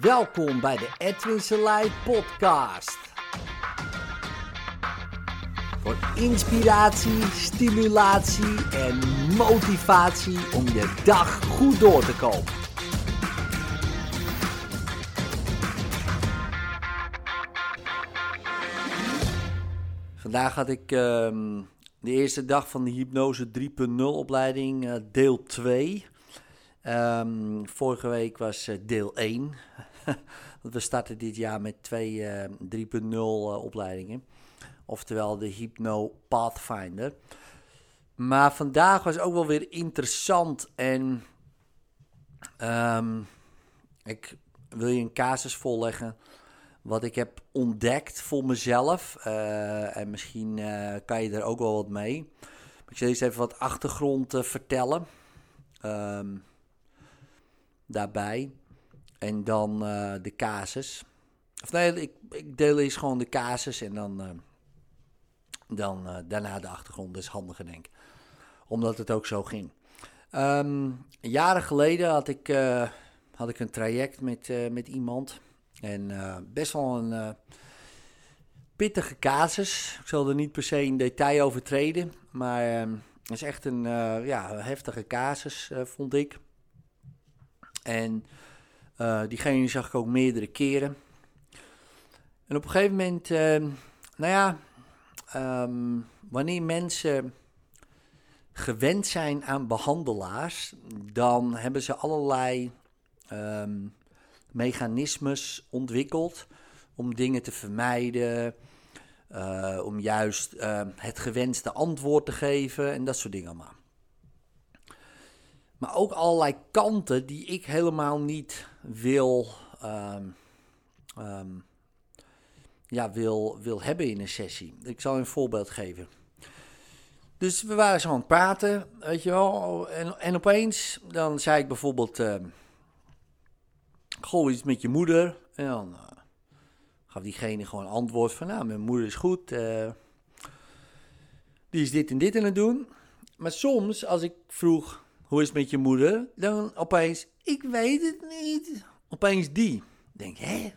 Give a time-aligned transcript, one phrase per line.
[0.00, 2.98] Welkom bij de Edwin Selei podcast.
[5.80, 8.98] Voor inspiratie, stimulatie en
[9.36, 12.52] motivatie om je dag goed door te komen.
[20.14, 21.62] Vandaag had ik ehm,
[22.00, 26.06] de eerste dag van de Hypnose 3.0 opleiding, eh, deel 2.
[26.84, 29.54] Ehm, vorige week was eh, deel 1.
[30.62, 34.24] Want we starten dit jaar met twee 3.0 uh, opleidingen.
[34.84, 37.14] Oftewel de Hypno Pathfinder.
[38.14, 40.68] Maar vandaag was ook wel weer interessant.
[40.74, 41.24] En
[42.56, 43.20] ehm,
[44.02, 44.36] ik
[44.68, 46.16] wil je een casus voorleggen.
[46.82, 49.16] Wat ik heb ontdekt voor mezelf.
[49.16, 50.60] Eh, en misschien
[51.04, 52.32] kan je er ook wel wat mee.
[52.88, 55.06] Ik zal eens even wat achtergrond vertellen.
[55.84, 56.44] Um,
[57.94, 58.52] daarbij.
[59.18, 61.04] En dan uh, de casus.
[61.62, 64.30] Of nee, ik, ik deel eens gewoon de casus en dan, uh,
[65.68, 67.14] dan uh, daarna de achtergrond.
[67.14, 67.92] Dat is handiger, denk ik.
[68.66, 69.70] Omdat het ook zo ging.
[70.32, 72.56] Um, jaren geleden had ik,
[73.34, 75.40] had ik een traject met, met iemand.
[75.80, 76.10] En
[76.52, 77.36] best wel een
[78.76, 79.98] pittige casus.
[80.00, 82.12] Ik zal er niet per se in detail over treden.
[82.30, 83.82] Maar het is echt een
[84.24, 86.38] ja, heftige casus, vond ik.
[87.84, 88.24] En
[88.98, 90.96] uh, diegene zag ik ook meerdere keren.
[92.46, 93.38] En op een gegeven moment, uh,
[94.16, 94.58] nou ja,
[95.62, 97.34] um, wanneer mensen
[98.52, 100.74] gewend zijn aan behandelaars,
[101.12, 102.70] dan hebben ze allerlei
[103.32, 103.94] um,
[104.50, 106.46] mechanismes ontwikkeld
[106.94, 108.54] om dingen te vermijden,
[109.30, 110.54] uh, om juist
[110.96, 113.74] het gewenste antwoord te geven en dat soort dingen allemaal.
[115.78, 119.46] Maar ook allerlei kanten die ik helemaal niet wil,
[119.84, 120.36] um,
[121.18, 121.64] um,
[122.86, 124.74] ja, wil, wil hebben in een sessie.
[124.82, 126.08] Ik zal een voorbeeld geven.
[127.38, 129.88] Dus we waren zo aan het praten, weet je wel.
[129.90, 132.18] En, en opeens, dan zei ik bijvoorbeeld...
[132.18, 132.34] Uh,
[134.20, 135.38] goh, iets met je moeder.
[135.54, 136.18] En dan uh,
[137.06, 138.46] gaf diegene gewoon antwoord van...
[138.46, 139.52] Nou, mijn moeder is goed.
[139.52, 139.90] Uh,
[141.70, 142.88] die is dit en dit aan het doen.
[143.36, 145.03] Maar soms, als ik vroeg
[145.34, 146.28] hoe is het met je moeder?
[146.36, 148.84] Dan opeens, ik weet het niet.
[149.08, 149.82] Opeens die.
[150.12, 150.72] Denk, hè?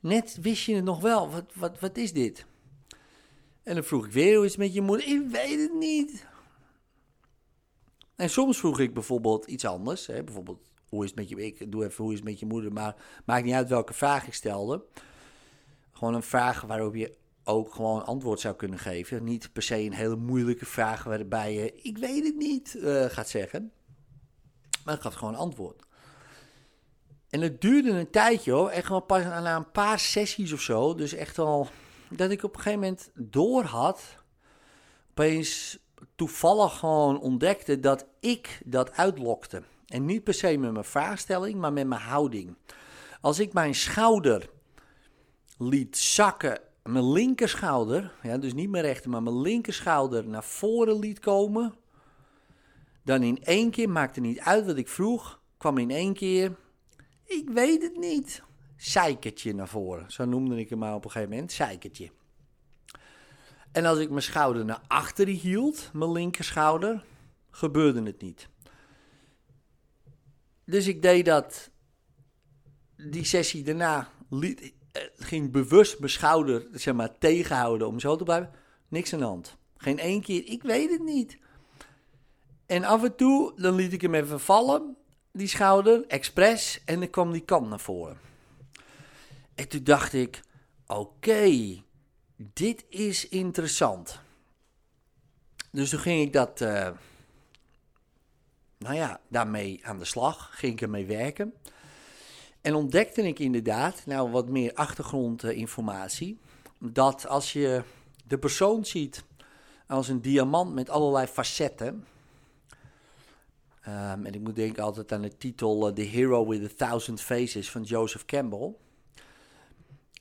[0.00, 1.30] Net wist je het nog wel.
[1.30, 2.46] Wat, wat, wat is dit?
[3.62, 5.06] En dan vroeg ik weer, hoe is het met je moeder?
[5.06, 6.26] Ik weet het niet.
[8.16, 10.06] En soms vroeg ik bijvoorbeeld iets anders.
[10.06, 10.24] Hè?
[10.24, 11.46] Bijvoorbeeld, hoe is het met je...
[11.46, 12.72] Ik doe even, hoe is het met je moeder?
[12.72, 14.84] Maar maakt niet uit welke vraag ik stelde.
[15.92, 17.16] Gewoon een vraag waarop je
[17.48, 19.24] ook gewoon antwoord zou kunnen geven.
[19.24, 23.28] Niet per se een hele moeilijke vraag waarbij je ik weet het niet uh, gaat
[23.28, 23.72] zeggen.
[24.84, 25.82] Maar ik gaf gewoon antwoord.
[27.30, 30.94] En het duurde een tijdje hoor, echt wel pas na een paar sessies of zo.
[30.94, 31.68] Dus echt al
[32.10, 34.02] dat ik op een gegeven moment door had,
[35.10, 35.78] opeens
[36.14, 39.62] toevallig gewoon ontdekte dat ik dat uitlokte.
[39.86, 42.56] En niet per se met mijn vraagstelling, maar met mijn houding.
[43.20, 44.50] Als ik mijn schouder
[45.58, 51.18] liet zakken mijn linkerschouder, ja, dus niet mijn rechter, maar mijn linkerschouder naar voren liet
[51.18, 51.74] komen.
[53.02, 56.56] Dan in één keer, maakte niet uit wat ik vroeg, kwam in één keer,
[57.24, 58.42] ik weet het niet,
[58.76, 60.10] zeikertje naar voren.
[60.10, 62.10] Zo noemde ik hem maar op een gegeven moment, zeikertje.
[63.72, 67.04] En als ik mijn schouder naar achteren hield, mijn linkerschouder,
[67.50, 68.48] gebeurde het niet.
[70.64, 71.70] Dus ik deed dat,
[72.96, 74.72] die sessie daarna, liet,
[75.16, 78.50] ging bewust mijn schouder zeg maar, tegenhouden om zo te blijven.
[78.88, 79.56] Niks aan de hand.
[79.76, 81.38] Geen één keer, ik weet het niet.
[82.66, 84.96] En af en toe, dan liet ik hem even vallen,
[85.32, 88.18] die schouder, expres, en dan kwam die kant naar voren.
[89.54, 90.42] En toen dacht ik,
[90.86, 91.76] oké,
[92.36, 94.20] dit is interessant.
[95.70, 96.88] Dus toen ging ik dat, uh,
[98.78, 101.54] nou ja, daarmee aan de slag, ging ik ermee werken.
[102.60, 106.38] En ontdekte ik inderdaad, nou wat meer achtergrondinformatie,
[106.78, 107.82] dat als je
[108.26, 109.24] de persoon ziet
[109.86, 112.06] als een diamant met allerlei facetten.
[113.86, 117.20] Um, en ik moet denken altijd aan de titel uh, The Hero with a Thousand
[117.20, 118.74] Faces van Joseph Campbell.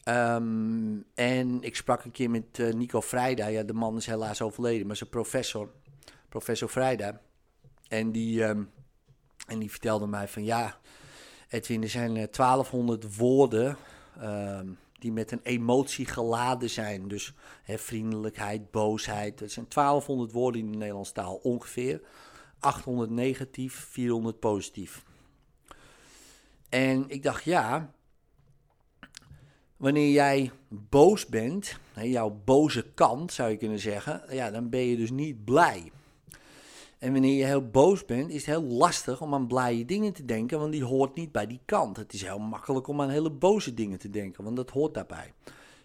[0.06, 3.48] Um, en ik sprak een keer met uh, Nico Vrijda.
[3.48, 5.70] Ja, de man is helaas overleden, maar zijn professor,
[6.30, 7.22] professor Vrijda.
[7.88, 8.70] En die, um,
[9.48, 10.80] en die vertelde mij van ja,
[11.50, 13.78] Edwin, er zijn 1200 eh, woorden
[14.22, 14.60] uh,
[15.00, 17.08] die met een emotie geladen zijn.
[17.08, 17.34] Dus
[17.64, 19.40] hè, vriendelijkheid, boosheid.
[19.40, 22.02] Dat zijn 1200 woorden in de Nederlandse taal ongeveer.
[22.60, 25.04] 800 negatief, 400 positief.
[26.70, 27.92] En ik dacht, ja,
[29.78, 34.96] wanneer jij boos bent, jouw boze kant zou je kunnen zeggen, ja, dan ben je
[34.98, 35.92] dus niet blij.
[37.00, 40.26] En wanneer je heel boos bent, is het heel lastig om aan blije dingen te
[40.26, 41.98] denken, want die hoort niet bij die kant.
[41.98, 45.34] Het is heel makkelijk om aan hele boze dingen te denken, want dat hoort daarbij.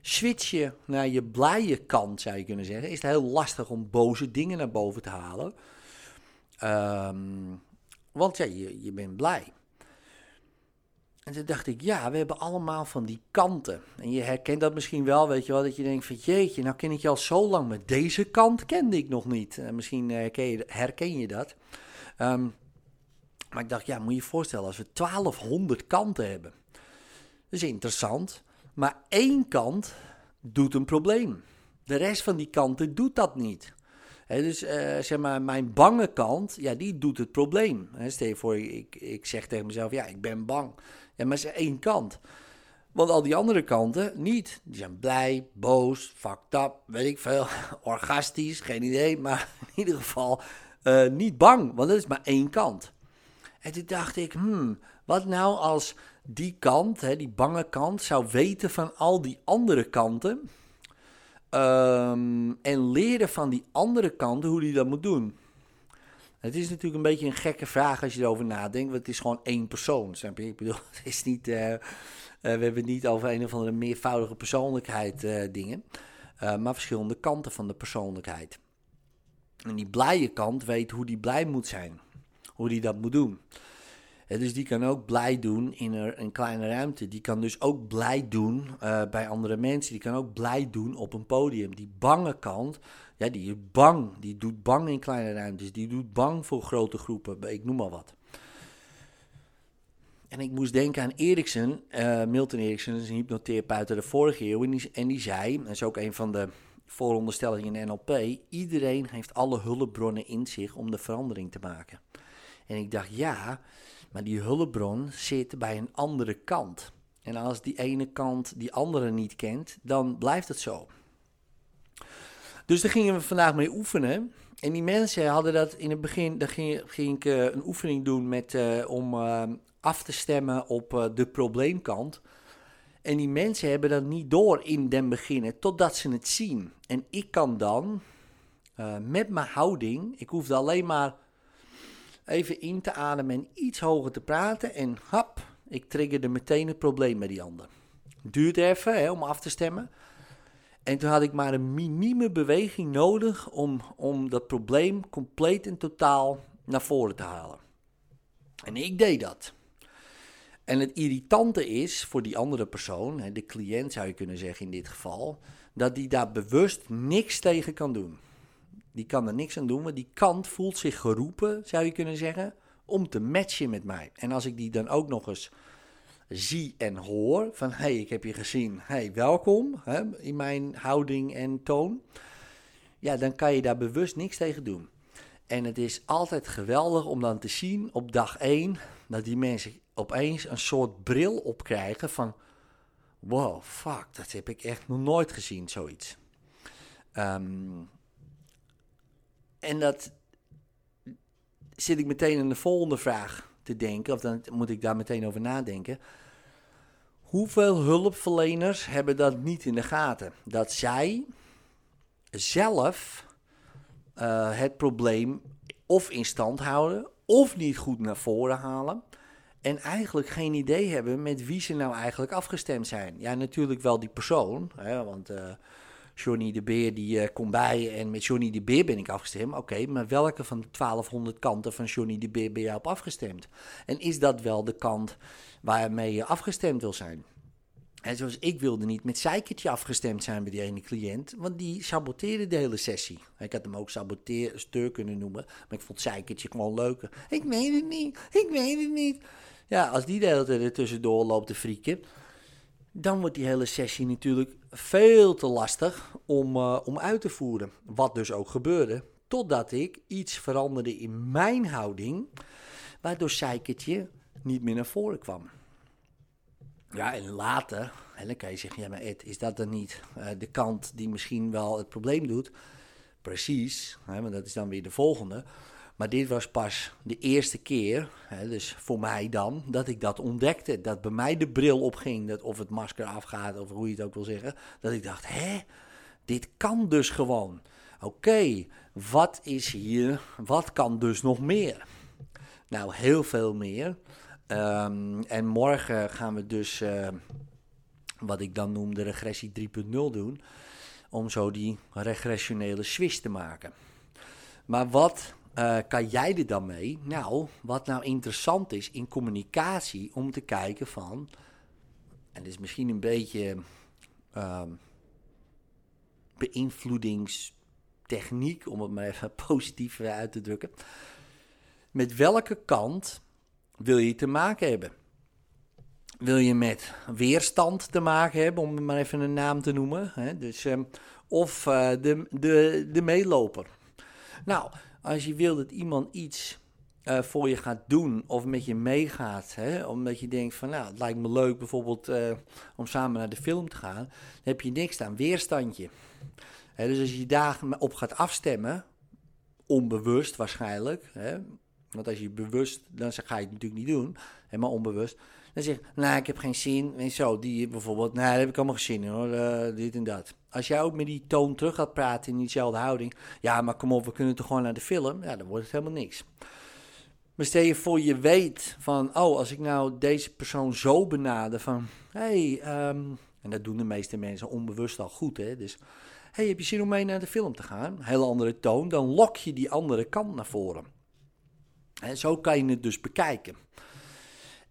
[0.00, 3.90] Switch je naar je blije kant, zou je kunnen zeggen, is het heel lastig om
[3.90, 5.54] boze dingen naar boven te halen.
[6.64, 7.62] Um,
[8.12, 9.52] want ja, je, je bent blij.
[11.22, 13.82] En toen dacht ik, ja, we hebben allemaal van die kanten.
[13.96, 16.76] En je herkent dat misschien wel, weet je wel, dat je denkt van jeetje, nou
[16.76, 19.58] ken ik je al zo lang, maar deze kant kende ik nog niet.
[19.58, 21.54] En misschien herken je, herken je dat.
[22.16, 22.46] Ehm,
[23.50, 26.52] maar ik dacht, ja, moet je je voorstellen, als we 1200 kanten hebben.
[26.72, 28.42] Dat is interessant,
[28.74, 29.94] maar één kant
[30.40, 31.42] doet een probleem.
[31.84, 33.74] De rest van die kanten doet dat niet
[34.40, 37.88] dus uh, zeg maar, mijn bange kant, ja, die doet het probleem.
[37.96, 40.74] He, stel je voor, ik, ik zeg tegen mezelf, ja, ik ben bang.
[41.14, 42.20] Ja, maar is één kant.
[42.92, 44.60] Want al die andere kanten niet.
[44.62, 47.46] Die zijn blij, boos, fucked up, weet ik veel,
[47.82, 49.18] orgastisch, geen idee.
[49.18, 50.40] Maar in ieder geval
[50.82, 52.92] uh, niet bang, want dat is maar één kant.
[53.60, 58.26] En toen dacht ik, hmm, wat nou als die kant, hè, die bange kant, zou
[58.30, 60.50] weten van al die andere kanten
[61.54, 65.36] Um, en leren van die andere kant hoe die dat moet doen.
[66.42, 69.20] Het is natuurlijk een beetje een gekke vraag als je erover nadenkt, want het is
[69.20, 70.14] gewoon één persoon.
[70.34, 71.78] Ik bedoel, het is niet, uh, uh,
[72.40, 75.84] we hebben niet over een of andere meervoudige persoonlijkheid uh, dingen,
[76.38, 78.58] maar verschillende kanten van de persoonlijkheid.
[79.66, 82.00] En die blije kant weet hoe die blij moet zijn,
[82.54, 83.40] hoe die dat moet doen
[84.26, 87.08] dus die kan ook blij doen in een kleine ruimte.
[87.08, 89.92] Die kan dus ook blij doen uh, bij andere mensen.
[89.92, 91.74] Die kan ook blij doen op een podium.
[91.74, 92.78] Die bange kant,
[93.16, 94.10] ja, die is bang.
[94.20, 95.72] Die doet bang in kleine ruimtes.
[95.72, 97.52] Die doet bang voor grote groepen.
[97.52, 98.14] Ik noem maar wat.
[100.28, 104.44] En ik moest denken aan Eriksen, uh, Milton Eriksen, is een hypnotherapeut uit de vorige
[104.44, 104.62] eeuw.
[104.62, 106.48] En die, en zei, dat is ook een van de
[106.86, 112.00] vooronderstellingen in NLP, iedereen heeft alle hulpbronnen in zich om de verandering te maken.
[112.66, 113.60] En ik dacht, ja,
[114.12, 116.92] maar die hulpbron zit bij een andere kant.
[117.22, 120.86] En als die ene kant die andere niet kent, dan blijft het zo.
[122.66, 124.32] Dus daar gingen we vandaag mee oefenen.
[124.60, 128.04] En die mensen hadden dat in het begin, daar ging, ging ik uh, een oefening
[128.04, 129.42] doen met, uh, om uh,
[129.80, 132.20] af te stemmen op de probleemkant.
[133.02, 136.72] En die mensen hebben dat niet door in den beginnen, totdat ze het zien.
[136.86, 138.02] En ik kan dan
[139.00, 141.14] met mijn houding, ik hoefde alleen maar
[142.26, 144.74] even in te ademen en iets hoger te praten.
[144.74, 147.66] En hap, ik triggerde meteen het probleem met die ander.
[148.22, 149.90] Duurt even hè, om af te stemmen.
[150.82, 155.76] En toen had ik maar een minieme beweging nodig om, om dat probleem compleet en
[155.76, 157.58] totaal naar voren te halen.
[158.64, 159.52] En ik deed dat.
[160.64, 164.72] En het irritante is voor die andere persoon, de cliënt zou je kunnen zeggen in
[164.72, 165.38] dit geval,
[165.72, 168.18] dat die daar bewust niks tegen kan doen.
[168.92, 172.16] Die kan er niks aan doen, maar die kant voelt zich geroepen, zou je kunnen
[172.16, 172.54] zeggen,
[172.84, 174.10] om te matchen met mij.
[174.14, 175.50] En als ik die dan ook nog eens
[176.28, 180.74] zie en hoor, van hé, hey, ik heb je gezien, hey, welkom hè, in mijn
[180.74, 182.02] houding en toon,
[182.98, 184.88] ja, dan kan je daar bewust niks tegen doen.
[185.46, 189.80] En het is altijd geweldig om dan te zien op dag 1 dat die mensen
[189.94, 192.34] opeens een soort bril opkrijgen van,
[193.18, 196.16] wow, fuck, dat heb ik echt nog nooit gezien, zoiets.
[197.16, 197.90] Um,
[199.62, 200.12] en dat
[201.76, 205.26] zit ik meteen in de volgende vraag te denken, of dan moet ik daar meteen
[205.26, 205.98] over nadenken.
[207.20, 210.32] Hoeveel hulpverleners hebben dat niet in de gaten?
[210.44, 211.24] Dat zij
[212.30, 213.26] zelf
[214.16, 215.42] uh, het probleem
[215.86, 219.02] of in stand houden, of niet goed naar voren halen.
[219.60, 223.14] En eigenlijk geen idee hebben met wie ze nou eigenlijk afgestemd zijn.
[223.18, 224.70] Ja, natuurlijk wel die persoon.
[224.76, 225.52] Hè, want uh,
[226.14, 229.54] Johnny de Beer die uh, komt bij en met Johnny de Beer ben ik afgestemd.
[229.54, 233.48] Oké, maar welke van de 1200 kanten van Johnny de Beer ben jij op afgestemd?
[233.86, 235.16] En is dat wel de kant
[235.62, 237.24] waarmee je afgestemd wil zijn?
[238.02, 241.82] En zoals ik wilde niet met Zeikertje afgestemd zijn bij die ene cliënt, want die
[241.82, 243.18] saboteerde de hele sessie.
[243.38, 247.10] Ik had hem ook saboteur kunnen noemen, maar ik vond Zeikertje gewoon leuker.
[247.28, 249.24] Ik weet het niet, ik weet het niet.
[249.66, 252.00] Ja, als die de hele tijd er tussendoor loopt te frieken,
[252.92, 257.70] dan wordt die hele sessie natuurlijk veel te lastig om, uh, om uit te voeren.
[257.84, 262.26] Wat dus ook gebeurde, totdat ik iets veranderde in mijn houding,
[263.00, 264.08] waardoor Seikertje
[264.42, 265.50] niet meer naar voren kwam.
[266.92, 270.00] Ja, en later, en dan kan je zeggen, ja maar Ed, is dat dan niet
[270.18, 272.50] uh, de kant die misschien wel het probleem doet?
[273.22, 275.44] Precies, hè, maar dat is dan weer de volgende.
[276.02, 280.20] Maar dit was pas de eerste keer, hè, dus voor mij dan, dat ik dat
[280.20, 280.80] ontdekte.
[280.80, 284.04] Dat bij mij de bril opging, dat of het masker afgaat, of hoe je het
[284.04, 284.54] ook wil zeggen.
[284.80, 285.60] Dat ik dacht, hè,
[286.24, 287.60] dit kan dus gewoon.
[288.00, 291.86] Oké, wat is hier, wat kan dus nog meer?
[292.68, 293.96] Nou, heel veel meer.
[294.46, 297.08] Ehm, en morgen gaan we dus, uh,
[298.18, 300.40] wat ik dan noem de regressie 3.0 doen,
[301.10, 303.72] om zo die regressionele switch te maken.
[304.66, 306.98] Maar wat uh, kan jij er dan mee?
[307.02, 311.28] Nou, wat nou interessant is in communicatie, om te kijken van,
[312.32, 313.56] en dit is misschien een beetje
[314.36, 314.62] uh,
[316.36, 320.70] beïnvloedingstechniek, om het maar even positief uit te drukken.
[321.90, 323.22] Met welke kant
[323.76, 324.92] wil je te maken hebben?
[326.18, 330.12] Wil je met weerstand te maken hebben, om maar even een naam te noemen?
[330.14, 330.38] Hè?
[330.38, 330.88] Dus, um,
[331.28, 333.66] of uh, de, de, de meeloper.
[334.44, 334.70] Nou,
[335.02, 336.60] als je wil dat iemand iets
[337.04, 340.86] uh, voor je gaat doen of met je meegaat, hè, omdat je denkt van nou,
[340.86, 342.32] het lijkt me leuk bijvoorbeeld uh,
[342.76, 344.08] om samen naar de film te gaan, dan
[344.42, 345.88] heb je niks aan weerstandje.
[346.74, 348.84] Hè, dus als je daarop gaat afstemmen,
[349.66, 351.38] onbewust waarschijnlijk, hè,
[351.90, 354.16] want als je bewust, dan ga je het natuurlijk niet doen,
[354.48, 355.16] hè, maar onbewust,
[355.54, 358.48] dan zeg je, nou, ik heb geen zin, en zo, die bijvoorbeeld, nou, daar heb
[358.48, 360.34] ik allemaal geen zin in hoor, uh, dit en dat.
[360.52, 363.92] Als jij ook met die toon terug gaat praten in diezelfde houding, ja, maar kom
[363.92, 366.24] op, we kunnen toch gewoon naar de film, ja, dan wordt het helemaal niks.
[367.34, 371.60] Maar stel je voor, je weet van, oh, als ik nou deze persoon zo benader
[371.60, 375.78] van, hé, hey, um, en dat doen de meeste mensen onbewust al goed, hè, dus,
[376.32, 377.96] hey, heb je zin om mee naar de film te gaan?
[378.00, 380.84] Hele andere toon, dan lok je die andere kant naar voren.
[382.02, 383.56] En zo kan je het dus bekijken.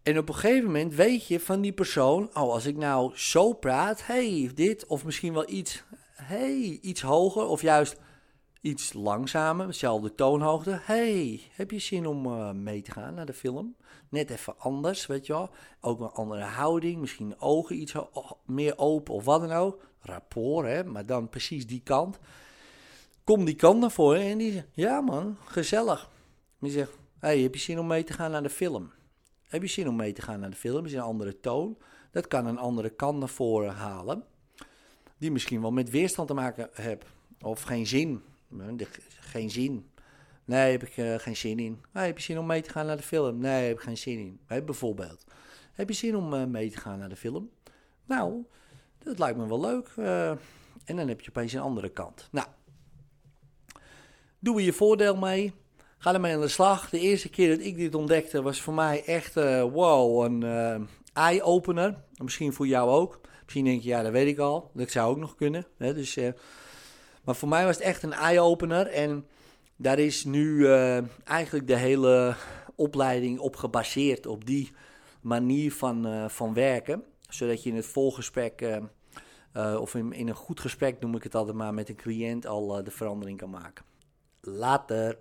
[0.03, 3.53] En op een gegeven moment weet je van die persoon, oh, als ik nou zo
[3.53, 7.99] praat, hey, dit, of misschien wel iets, hey, iets hoger, of juist
[8.61, 10.79] iets langzamer, dezelfde toonhoogte.
[10.81, 13.75] hey, heb je zin om uh, mee te gaan naar de film?
[14.09, 15.49] Net even anders, weet je wel.
[15.81, 17.93] Ook een andere houding, misschien ogen iets
[18.45, 19.83] meer open of wat dan ook.
[19.99, 22.19] Rapport, hè, maar dan precies die kant.
[23.23, 26.09] Kom die kant naar voren en die zegt, ja man, gezellig.
[26.59, 28.91] Die zegt, hey, heb je zin om mee te gaan naar de film?
[29.51, 30.85] Heb je zin om mee te gaan naar de film?
[30.85, 31.77] Is een andere toon.
[32.11, 34.23] Dat kan een andere kant naar voren halen.
[35.17, 37.05] Die misschien wel met weerstand te maken heeft.
[37.41, 38.21] Of geen zin.
[39.19, 39.89] Geen zin.
[40.45, 41.81] Nee, heb ik uh, geen zin in.
[41.91, 43.37] Heb je zin om mee te gaan naar de film?
[43.37, 44.65] Nee, heb ik geen zin in.
[44.65, 45.25] Bijvoorbeeld.
[45.73, 47.49] Heb je zin om uh, mee te gaan naar de film?
[48.05, 48.45] Nou,
[48.97, 49.89] dat lijkt me wel leuk.
[49.97, 50.29] Uh,
[50.85, 52.27] en dan heb je opeens een andere kant.
[52.31, 52.47] Nou,
[54.39, 55.53] doe er je voordeel mee.
[56.01, 56.89] Ga ermee aan de slag.
[56.89, 60.87] De eerste keer dat ik dit ontdekte was voor mij echt, uh, wow, een uh,
[61.13, 62.03] eye-opener.
[62.15, 63.19] Misschien voor jou ook.
[63.43, 64.71] Misschien denk je, ja, dat weet ik al.
[64.73, 65.65] Dat zou ook nog kunnen.
[65.77, 65.93] Hè?
[65.93, 66.31] Dus, uh,
[67.23, 68.87] maar voor mij was het echt een eye-opener.
[68.87, 69.27] En
[69.75, 70.67] daar is nu
[71.23, 72.35] eigenlijk de hele
[72.75, 74.25] opleiding op gebaseerd.
[74.25, 74.71] Op die
[75.21, 77.03] manier van, van werken.
[77.29, 78.79] Zodat je in het volgesprek,
[79.79, 82.83] of in, in, een goed gesprek noem ik het altijd maar, met een cliënt al
[82.83, 83.85] de verandering kan maken.
[84.41, 85.17] Later.